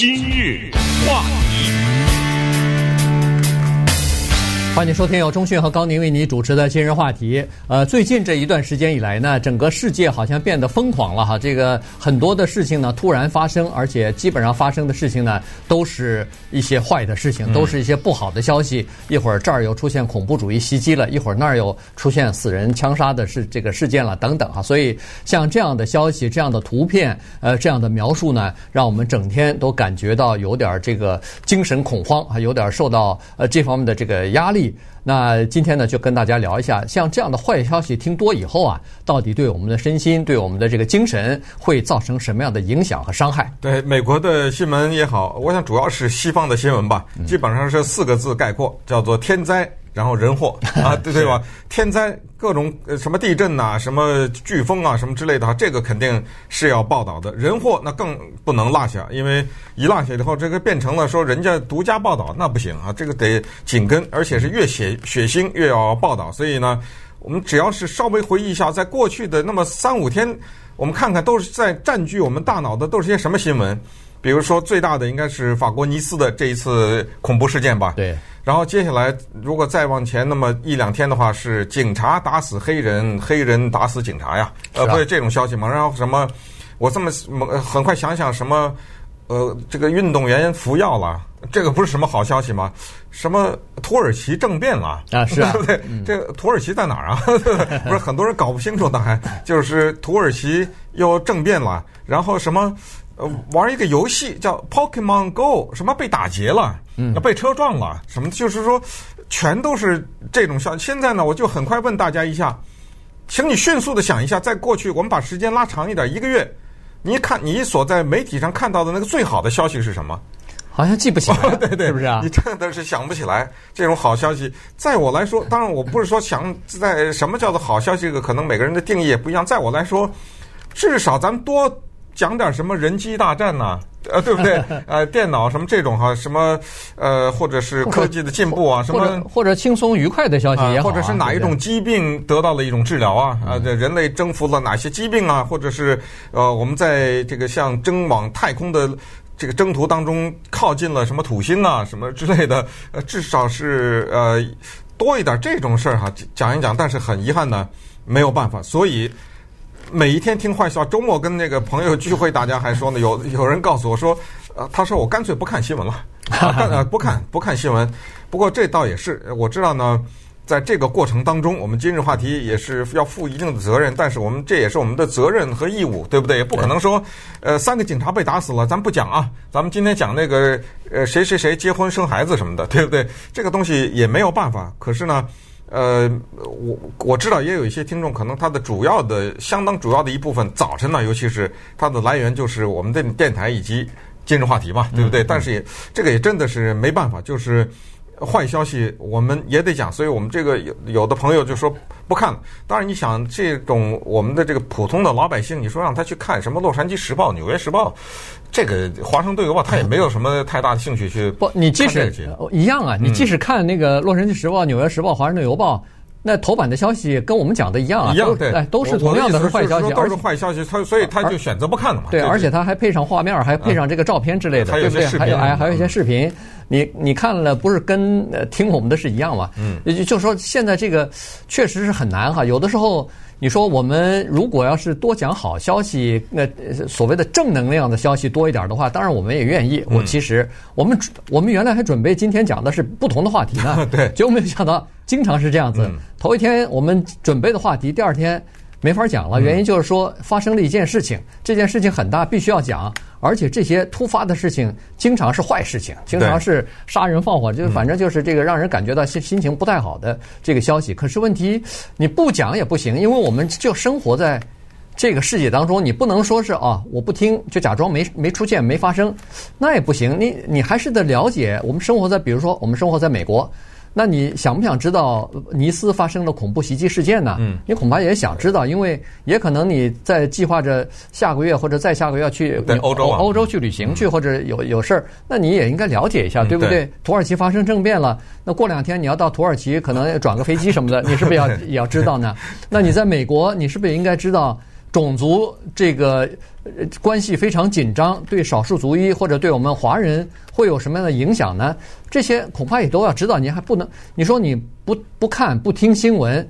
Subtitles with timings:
[0.00, 0.70] 今日
[1.08, 1.47] 话题，
[4.78, 7.44] 欢迎收听由中讯和高宁为你主持的今日话题。
[7.66, 11.36] 呃，最近这一段时间以来呢，整个世界好像变得疯狂了哈。
[11.36, 18.86] 这个很多的事情呢突然发生，而且基本上发生的事情呢都是一些坏的事情，都是一些不好的消息。
[19.08, 24.62] 一会儿这儿又出现恐怖主义袭击了，一会儿那儿又出现死人枪杀的事这个事件了，等等哈。
[24.62, 34.67] 所以像这样的消息、这样的图片、呃这样的描述呢，让我们整天都感觉到有点这个精神恐慌，还有点受到呃这方面的这个压力。
[35.02, 43.50] 那今天呢，就跟大家聊一下，像这样的坏消息听多以后啊，到底对我们的身心、对我们的这个精神会造成什么样的影响和伤害？
[43.60, 49.70] 对美国的新闻也好，我想主要是西方的新闻吧，基本上是四个字概括，叫做天灾。
[49.92, 51.42] 然后人祸 啊，对对吧？
[51.68, 57.34] 天灾各种什么地震呐、啊，什么飓风啊，什么之类的哈，这个肯定是要报道的。
[57.34, 66.30] 人祸那更不能落下，因为一落下以后，这个变成了说人家独家报道，那不行啊，这个得紧跟，而且是越血血腥越要报道。
[66.30, 66.80] 所以呢，
[67.18, 70.28] 我们只要是稍微回忆一下，在过去的那么三五天，
[70.76, 73.78] 我们看看都是在占据我们大脑的都是些什么新闻。
[74.20, 77.94] 比如说最大的应该是法国尼斯的这一次恐怖事件吧。
[77.96, 78.18] 对。
[78.48, 85.68] 然后接下来，如果再往前那么一两天的话，是警察打死黑人，黑人打死警察呀，呃，不是这种消息吗？
[85.68, 86.26] 然后什么，
[86.78, 87.10] 我这么
[87.62, 88.74] 很快想想什么，
[89.26, 91.20] 呃，这个运动员服药了，
[91.52, 92.72] 这个不是什么好消息吗？
[93.10, 95.26] 什么土耳其政变了啊？
[95.26, 95.82] 是啊， 对不对？
[96.06, 97.20] 这个土耳其在哪儿啊？
[97.84, 102.74] 不是很多人搞不清楚的，还就是土耳其又政变了，然后什么？
[103.18, 108.80] 呃，玩一个游戏叫 Pokemon Go，什么被打劫了，嗯，被车撞了，什么就是说，
[109.28, 110.84] 全都是这种消息。
[110.84, 112.56] 现在呢，我就很快问大家一下，
[113.26, 116.48] 请你迅速的想一下，在过去我们把时间拉长一点，一个月，
[117.02, 120.18] 你看你所在媒体上看到的那个最好的消息是什么？
[120.70, 122.20] 好像记不起来，对对，是不是啊？
[122.22, 124.52] 你真的是想不起来这种好消息。
[124.76, 129.44] 在我来说，当然我不是说想在什么叫做好消息，这个可能每个人的定义也不一样。
[129.44, 130.08] 在我来说，
[130.72, 131.68] 至少咱们多。
[132.18, 133.78] 讲点什么人机大战呐？
[134.10, 134.60] 呃，对不对？
[134.88, 136.58] 呃，电脑什么这种哈，什么
[136.96, 143.38] 呃，或者是科技的进步啊，什么或者轻松愉快的消息也好，或者是哪一种疾病得到了一种治疗啊？
[143.46, 145.44] 啊，这人类征服了哪些疾病啊？
[145.44, 145.96] 或者是
[146.32, 148.90] 呃，我们在这个像征往太空的
[149.36, 152.66] 这个征途当中靠近了什么土星啊，什么之类的？
[152.90, 154.44] 呃，至少是呃
[154.96, 156.76] 多一点这种事儿哈，讲一讲。
[156.76, 157.68] 但是很遗憾呢，
[158.04, 159.08] 没有办法，所以。
[159.90, 163.00] 每一天听坏笑，周末跟那个朋友聚会，大家还说呢。
[163.00, 164.18] 有有人告诉我说，
[164.54, 167.90] 呃，他说我干脆不看新闻了，呃，不看不看新闻。
[168.28, 169.98] 不过这倒也是，我知道呢，
[170.44, 173.94] 在这个过程当中，我们今日话题也是要负一定的责任。
[173.96, 176.36] 但是我们这也是我们的责任和义务，对不对？
[176.36, 177.02] 也不可能说，
[177.40, 179.30] 呃，三个警察被打死了，咱不讲啊。
[179.50, 180.60] 咱们今天讲那个，
[180.90, 183.08] 呃，谁谁谁结婚生孩子什么的，对不对？
[183.32, 184.70] 这个东西也没有办法。
[184.78, 185.26] 可是呢。
[185.70, 193.88] 呃，我我知道也有一些听众，可能他的主要的、相当主要的一部分，早晨呢，尤其是它的来源就是我们的电台以及
[194.24, 195.22] 今日话题嘛，对不对？
[195.22, 197.70] 但是也这个也真的是没办法，就是。
[198.20, 201.72] 坏消息我们也得讲，所以我们这个有有的朋友就说
[202.06, 202.40] 不看了。
[202.66, 207.90] 当然，你想这种我们的这个普通的老百姓，你说让他去看什么《洛杉矶时报》《纽约时报》，
[208.50, 211.30] 这个《华盛顿邮报》，他也没有什么太大的兴趣去。
[211.32, 212.12] 不，你即使
[212.50, 215.76] 一样啊，你即使看那个《洛杉矶时报》《纽约时报》《华盛顿邮报》。
[216.28, 222.08] 那头版的消息跟我们讲的一样啊，一样对，都是同样的是坏消息，都是坏消息，他所以他就选择不看了嘛。
[222.10, 225.06] 对，而且他还配上画面，还配上这个照片之类的，对不对？
[225.06, 226.30] 还有哎，还有一些视频，
[226.68, 229.48] 你你看了不是跟听我们的是一样吗？
[229.56, 231.08] 嗯，就说现在这个
[231.48, 233.08] 确实是很难哈，有的时候。
[233.38, 236.46] 你说我们如果要是多讲好消息，那
[236.86, 239.84] 所谓的正能量的消息多一点的话，当然我们也愿意。
[239.88, 240.98] 我其实我们
[241.30, 245.88] 我们原来还准备今天讲的是不同的话题呢， 对，结果没有想到经常是这样子。
[246.18, 248.42] 头一天我们准备的话题，第二天。
[248.80, 260.94] 没法讲了，原因就是说发生了一件事情，这件事情很大，必须要讲，而且这些突发的事情经常是坏事情，经常是杀人放火，就反正就是这个让人感觉到心心情不太好的这个消息。
[260.94, 261.60] 可是问题
[261.96, 264.40] 你不讲也不行，因为我们就生活在
[264.94, 269.12] 这个世界当中，你不能说是啊我不听就假装没没出现没发生，
[269.58, 270.16] 那也不行。
[270.20, 273.50] 你你还是得了解，我们生活在比如说我们生活在美国。
[273.98, 277.34] 那你想不想知道尼斯发生的恐怖袭击事件呢？
[277.40, 286.88] 嗯，你恐怕也想知道，因为也可能你在计划着下个月或者再下个月要去欧洲欧洲去旅行去，或者有有事儿，那你也应该了解一下，对不对？
[287.02, 292.36] 土耳其发生政变了，那过两天你要到土耳其，可能转个飞机什么的， 你是不是要也要知道呢？
[292.68, 294.56] 那你在美国，你是不是也应该知道
[294.92, 296.26] 种族这个呃
[297.00, 301.76] 关系非常紧张，对少数族裔或者对我们华人会有什么样的影响呢？
[302.10, 303.38] 这些恐怕也都要知道。
[303.38, 306.48] 你还不能，你说你不不看不听新闻。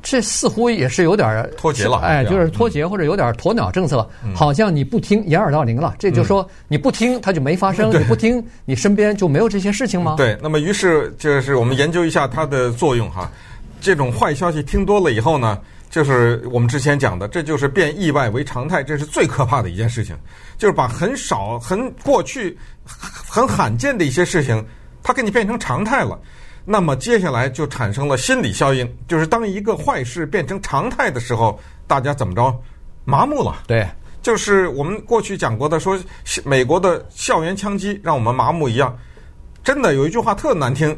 [0.00, 5.96] 这似乎也是有点脱节了，哎，就是脱节或者有点鸵鸟政策，好像你不听掩耳盗铃了。
[5.98, 10.14] 这就说你不听，它就没发生； 你不听，你身边就没有这些事情吗？
[10.16, 10.38] 对。
[10.40, 13.28] 那么，于是就是我们研究一下它的作用哈。
[13.80, 15.58] 这种坏消息听多了以后呢，
[15.90, 20.16] 就是我们之前讲的，这就是变意外为常态，这是最可怕的一件事情，
[20.56, 22.56] 就是把很少、很过去、
[22.86, 24.64] 很罕见的一些事情，
[25.02, 26.18] 它给你变成常态了。
[26.64, 32.62] 那么接下来就产生了心理效应，就是当一个坏事变成常态的时候，大家怎么着？
[33.04, 33.62] 麻木了。
[33.66, 33.84] 对，
[34.22, 35.98] 就是我们过去讲过的，说
[36.44, 38.96] 美国的校园枪击让我们麻木一样。
[39.64, 40.96] 真的有一句话特难听，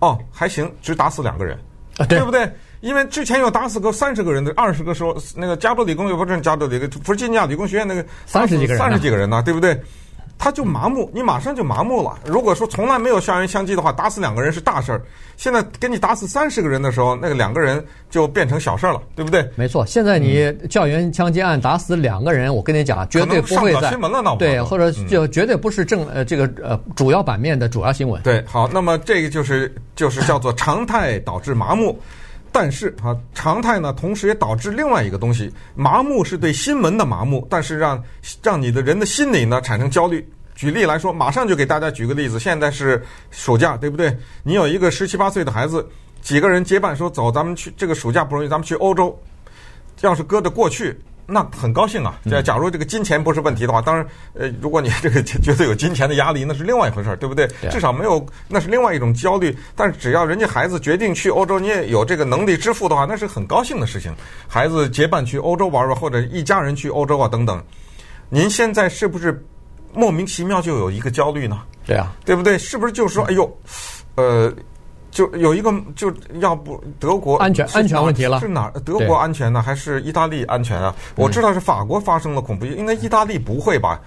[0.00, 1.56] 哦，还行，只打死两个人，
[1.98, 2.50] 啊、对，对不对？
[2.80, 9.80] 因为之前有打死个三十个人的，二十个时候，那个加州理工又不是加州理工，弗吉尼亚理工学院那个三十几个人，三十几个人呢，对不对？
[10.38, 12.18] 他就麻木，你马上就麻木了。
[12.26, 15.00] 如果说从来没有校园枪击的话，打死两个人是大事儿。
[15.38, 19.48] 现在给你打死三十个人的时候，那个两个人就变成小事儿了，对不对？
[19.54, 28.20] 没错，现在你校园枪击案打死两个人，我跟你讲，绝对不会在新闻了，那对，或者就绝对不是正呃这个呃主要版面的主要新闻。
[28.22, 31.98] 对，好，那么这个就是就是叫做常态导致麻木。
[32.58, 38.02] 但是啊，常态呢，同时也导致另外一个东西，麻木是对新闻的麻木，但是让
[38.42, 40.26] 让你的人的心理呢产生焦虑。
[40.54, 44.16] 举例来说，马上就给大家举个例子，现在是暑假，对不对？
[44.42, 45.86] 你有一个十七八岁的孩子，
[46.22, 49.14] 几个人结伴说走，咱们去这个暑假不容易，咱们去欧洲。
[50.00, 50.98] 要是搁着过去。
[51.28, 52.18] 那很高兴啊！
[52.30, 57.48] 假假如这个金钱不是问题的话，当然，呃，如果你 这个觉得有金钱的压力，那是另外一回事儿，对不对？
[57.70, 59.56] 至少没有，那是另外一种焦虑。
[59.74, 64.14] 但是只要人家孩子决定去欧洲，你也有这个能力支付的话，那是很高兴的事情。
[64.46, 67.60] 孩子结伴去欧洲玩玩，或者一家人去欧洲啊，等等。
[68.28, 69.44] 您现在是不是
[69.92, 71.60] 莫名其妙就有一个焦虑呢？
[71.84, 72.56] 对啊，对不对？
[72.56, 73.58] 是不是就是说，哎呦，
[74.14, 74.52] 呃。
[75.16, 78.80] 就有一个，就要不德国安全安全问题了，是哪儿？
[78.80, 80.94] 德国安全呢，还是意大利安全啊？
[81.14, 83.98] 我知道是法国发生了恐怖，应该意大利不会吧？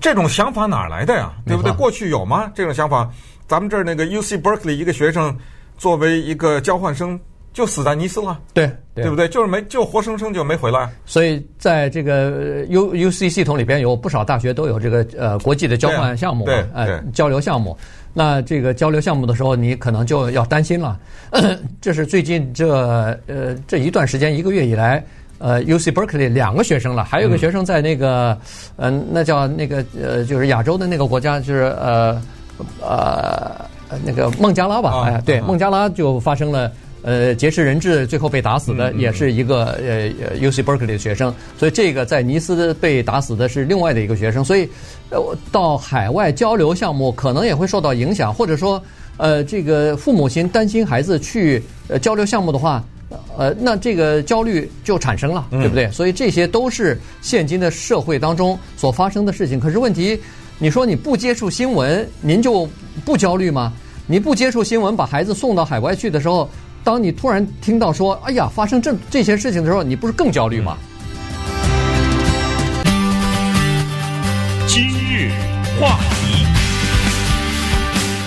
[0.00, 1.30] 这种想法哪来的呀？
[1.44, 1.70] 对不对？
[1.72, 2.50] 过去有吗？
[2.54, 3.06] 这种想法？
[3.46, 5.36] 咱们这儿那个 UC Berkeley 一个学生
[5.76, 7.20] 作为一个交换生
[7.52, 9.28] 就死在尼斯了，对对不对？
[9.28, 10.88] 就是没就活生生就没回来。
[11.04, 17.76] 所以在这个 U UC 系统里边有不少大学都有这个呃国际的交换项目，对呃交流项目。
[18.12, 20.98] 那这个交流项目的时候，你可能就要担心了。
[21.80, 22.72] 这是最近这
[23.26, 25.04] 呃这一段时间一个月以来，
[25.38, 28.36] 呃，UC Berkeley 两个学生了，还有个学生在那个
[28.76, 32.22] 嗯、呃，那叫那个呃，就是亚洲的那个国家，就是呃
[32.80, 33.66] 呃
[34.04, 35.02] 那个孟加拉吧？
[35.04, 36.70] 哎，对，孟加拉就发生了。
[37.02, 44.68] 呃，劫持人质最后被打死的也是一个呃呃 UC Berkeley 的学生，所以这个在尼斯被打死的是另外的一个学生，所以
[45.08, 45.18] 呃
[45.50, 48.82] 到海外交流项目可能也会受到影响，或者说
[49.16, 52.84] 呃这个父母亲担心孩子去呃交流项目的话，
[53.38, 55.90] 呃那这个焦虑就产生了，对不对？
[55.90, 59.58] 所以这些都是现今的社会当中所发生的事情。
[59.58, 60.20] 可是问题，
[60.58, 62.68] 你说你不接触新闻，您就
[63.06, 63.72] 不焦虑吗？
[64.06, 66.46] 你不接触新闻，把孩子送到海外去的时候。
[66.82, 70.76] 当你突然听到说“哎呀，发生这这些事情”的时候，你不是更焦虑吗？
[74.66, 75.30] 今日
[75.80, 75.98] 话。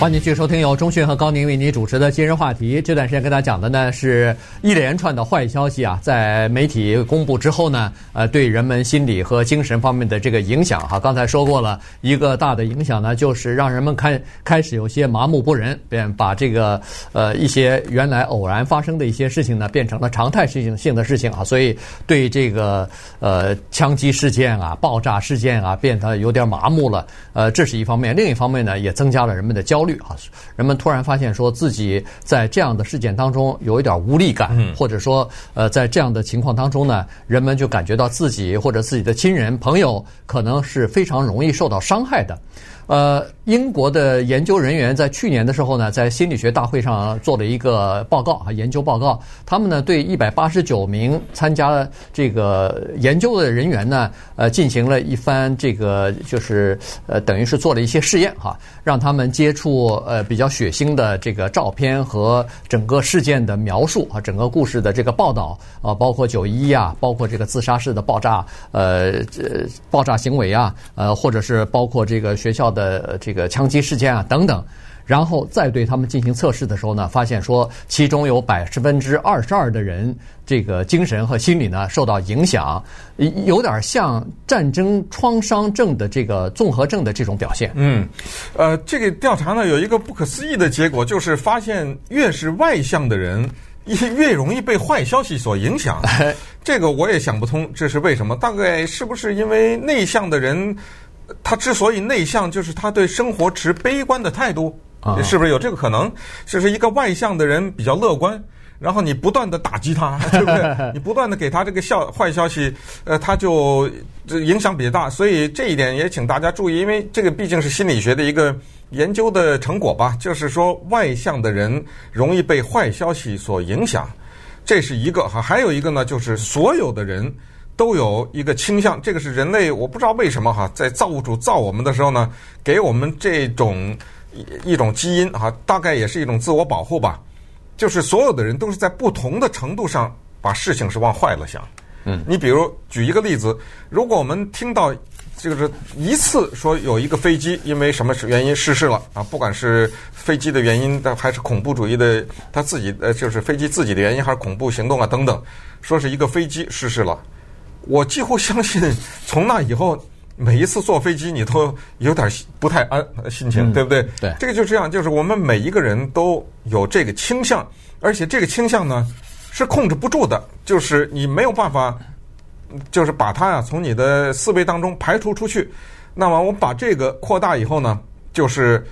[0.04, 2.82] 欢迎继续收听由中讯和高宁为您主持的今日话题。
[2.82, 11.00] 这段时间跟大家讲的呢，是一连串的坏消息啊，在媒体公布之后呢，呃，对人们心理和精神方面的这个影响哈。
[11.00, 16.82] 刚才说过了一个大的影响呢，就是让人们开开始有些麻木不仁，便把这个
[17.14, 21.46] 呃一些原来偶然发生的一些事情呢，变成了常态性性的事情啊。
[21.46, 21.74] 所以
[22.06, 22.90] 对这个
[23.22, 27.08] 呃枪击事件啊、爆炸事件啊，变得有点麻木了。
[27.32, 29.93] 呃，这是一方面，另一方面呢，也增加了人们的焦虑。
[29.98, 30.16] 啊，
[30.56, 42.38] 人们突然发现说自己在这样的事件当中有一点无力感，或者说，呃，在这样的情况当中呢，人们就感觉到自己或者自己的亲人朋友可能是非常容易受到伤害的。
[42.88, 49.18] 呃，英国的研究人员在去年的时候呢，在心理学大会上做了一个报告啊，研究报告。
[49.46, 69.14] 他们呢对一百八十九名参加这个研究的人员呢，呃，进行了一番这个就是呃，等于是做了一些试验哈，让他们接触呃比较血腥的这个照片和整个事件的描述啊，整个故事的这个报道啊，包括九一一啊，包括这个自杀式的爆炸呃
[69.90, 72.73] 爆炸行为啊，呃，或者是包括这个学校。
[72.74, 74.66] 的这个枪击事件啊等等，
[75.06, 80.14] 然后再对他们进行测试的时候呢，发现说其中有百分之二十二的人
[80.46, 82.84] 这个精神和心理呢受到影响，
[83.46, 87.72] 有点像战争创伤症的这个综合症的这种表现。
[87.76, 88.08] 嗯，
[88.58, 93.50] 呃，这个调查呢有一个不可思议的结果，就是发现越是外向的人，
[93.86, 96.02] 越容易被坏消息所影响。
[96.64, 98.38] 这个我也想不通，这是为什么？
[98.38, 100.74] 大概是不是因为内向的人，
[101.44, 104.78] 他之所以内向，就是他对生活持悲观的态度？
[105.00, 106.12] 啊，是不是有这个可能？
[106.46, 108.42] 就是一个外向的人比较乐观，
[108.80, 110.92] 然后你不断的打击他， 对不对？
[110.94, 113.90] 你不断的给他这个消坏消息，呃，他就
[114.26, 115.10] 这影响比较大。
[115.10, 118.56] 所以这一点也请大家注意，因为这个毕竟是心理学的一个
[118.92, 120.16] 研究的成果吧。
[120.18, 124.10] 就是说，外向的人容易被坏消息所影响，
[124.64, 125.42] 这是一个哈。
[125.42, 127.30] 还有一个呢，就是所有的人
[127.76, 132.32] 都有一个倾向，这个是人类，我不知道为什么哈，在造物主造我们的时候呢，
[132.64, 133.98] 给我们这种。
[134.66, 137.20] 一一种基因哈，大概也是一种自我保护吧。
[137.78, 140.12] 就是所有的人都是在不同的程度上
[140.42, 141.62] 把事情是往坏了想。
[142.06, 143.56] 嗯，你比如举一个例子，
[143.92, 144.92] 如果我们听到
[145.38, 155.40] 这个是一次说有一个飞机因为什么原因失事了啊，不管是飞机的原因，但还是恐怖主义的他自己呃，就是飞机自己的原因，还是恐怖行动啊等等，
[155.84, 157.22] 说是一个飞机失事了，
[157.88, 158.82] 我几乎相信
[159.26, 159.98] 从那以后。
[160.36, 162.28] 每一次坐飞机，你都有点
[162.60, 164.02] 不太安心情，对不对？
[164.20, 167.66] 对，这个就这样，就是我们每一个人都有这个倾向，
[168.00, 169.08] 而且这个倾向呢
[169.52, 171.96] 是控制不住的，就是你没有办法，
[172.90, 175.72] 就是把它呀从你的思维当中排除出去。
[176.16, 178.00] 那么我们把这个扩大以后呢，
[178.34, 178.84] 就是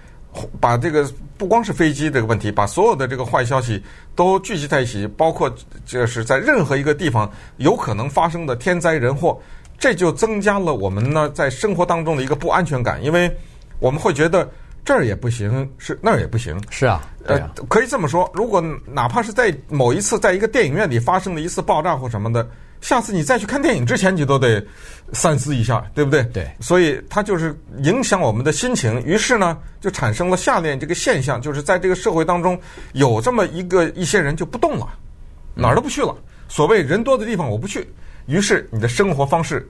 [0.59, 3.81] 把这个不光是飞机这个问题，把所有的这个坏消息
[4.15, 5.53] 都聚集在一起，包括
[5.85, 9.39] 就是在任何一个地方有可能发生的天灾人祸。
[9.77, 13.35] 这就增加了我们呢在生活当中的一个不安全感，因为
[13.79, 14.47] 我们会觉得
[14.85, 16.55] 这儿也不行，是那儿也不行。
[16.69, 22.47] 是啊，呃，可以这么说，如果哪怕是在某一次在一个电影院里发生了一次爆炸或什么的，
[22.81, 24.63] 下次你再去看电影之前，你都得
[25.13, 26.23] 三思一下，对不对？
[26.33, 26.51] 对。
[26.59, 32.59] 所以它就是影响我们的心情，于是呢，就产生了下列这个现象，就是在这个社会当中
[32.93, 34.87] 有这么一个一些人就不动了，
[35.55, 36.15] 哪儿都不去了。
[36.49, 37.87] 所谓人多的地方我不去。
[38.25, 39.69] 于是你的生活方式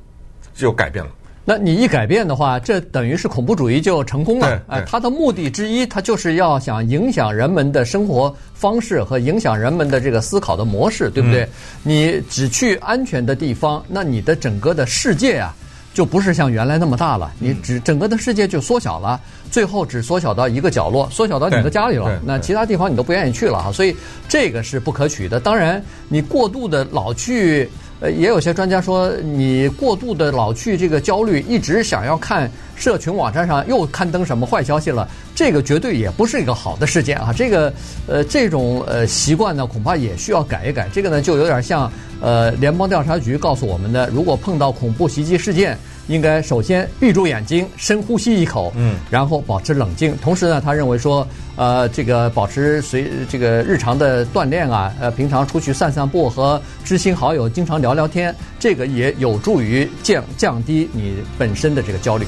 [0.53, 1.11] 就改变了。
[1.43, 4.61] 那你一改变的话，这等于是恐怖主义就成功了。
[4.67, 11.41] 哎，它的目的之一，它就是要想影响人们的生活方式和影响人们的这个思考的模式，对不对？
[11.43, 11.49] 嗯、
[11.81, 15.51] 你只去安全的地方，那你的整个的世界啊，
[15.95, 17.31] 就不是像原来那么大了。
[17.39, 19.19] 你只整个的世界就缩小了，
[19.49, 22.21] 最后只缩小到一个角落，缩小到你的家里了。
[22.23, 23.71] 那其他地方你都不愿意去了哈。
[23.71, 23.95] 所以
[24.29, 25.39] 这个是不可取的。
[25.39, 27.67] 当然，你过度的老去。
[28.01, 37.31] 呃，也有些专家说，你过度的老去这个焦虑，一直想要看社群网站上又刊登什么坏消息了，这个绝对也不是一个好的事件啊。
[37.31, 37.71] 这个
[38.07, 40.89] 呃，这种呃习惯呢，恐怕也需要改一改。
[40.91, 45.77] 这个呢，就有点像呃，联邦调查局告诉我们的，如果碰到恐怖袭击事件。
[46.07, 50.15] 应该首先闭住眼睛，深呼吸一口，嗯，然后保持冷静。
[50.21, 62.25] 同时呢，他认为说，呃，这个保持随这个日常的锻炼啊，呃，平常出去散散步，和知心好友经常聊聊天，这个也有助于降降低你本身的这个焦虑。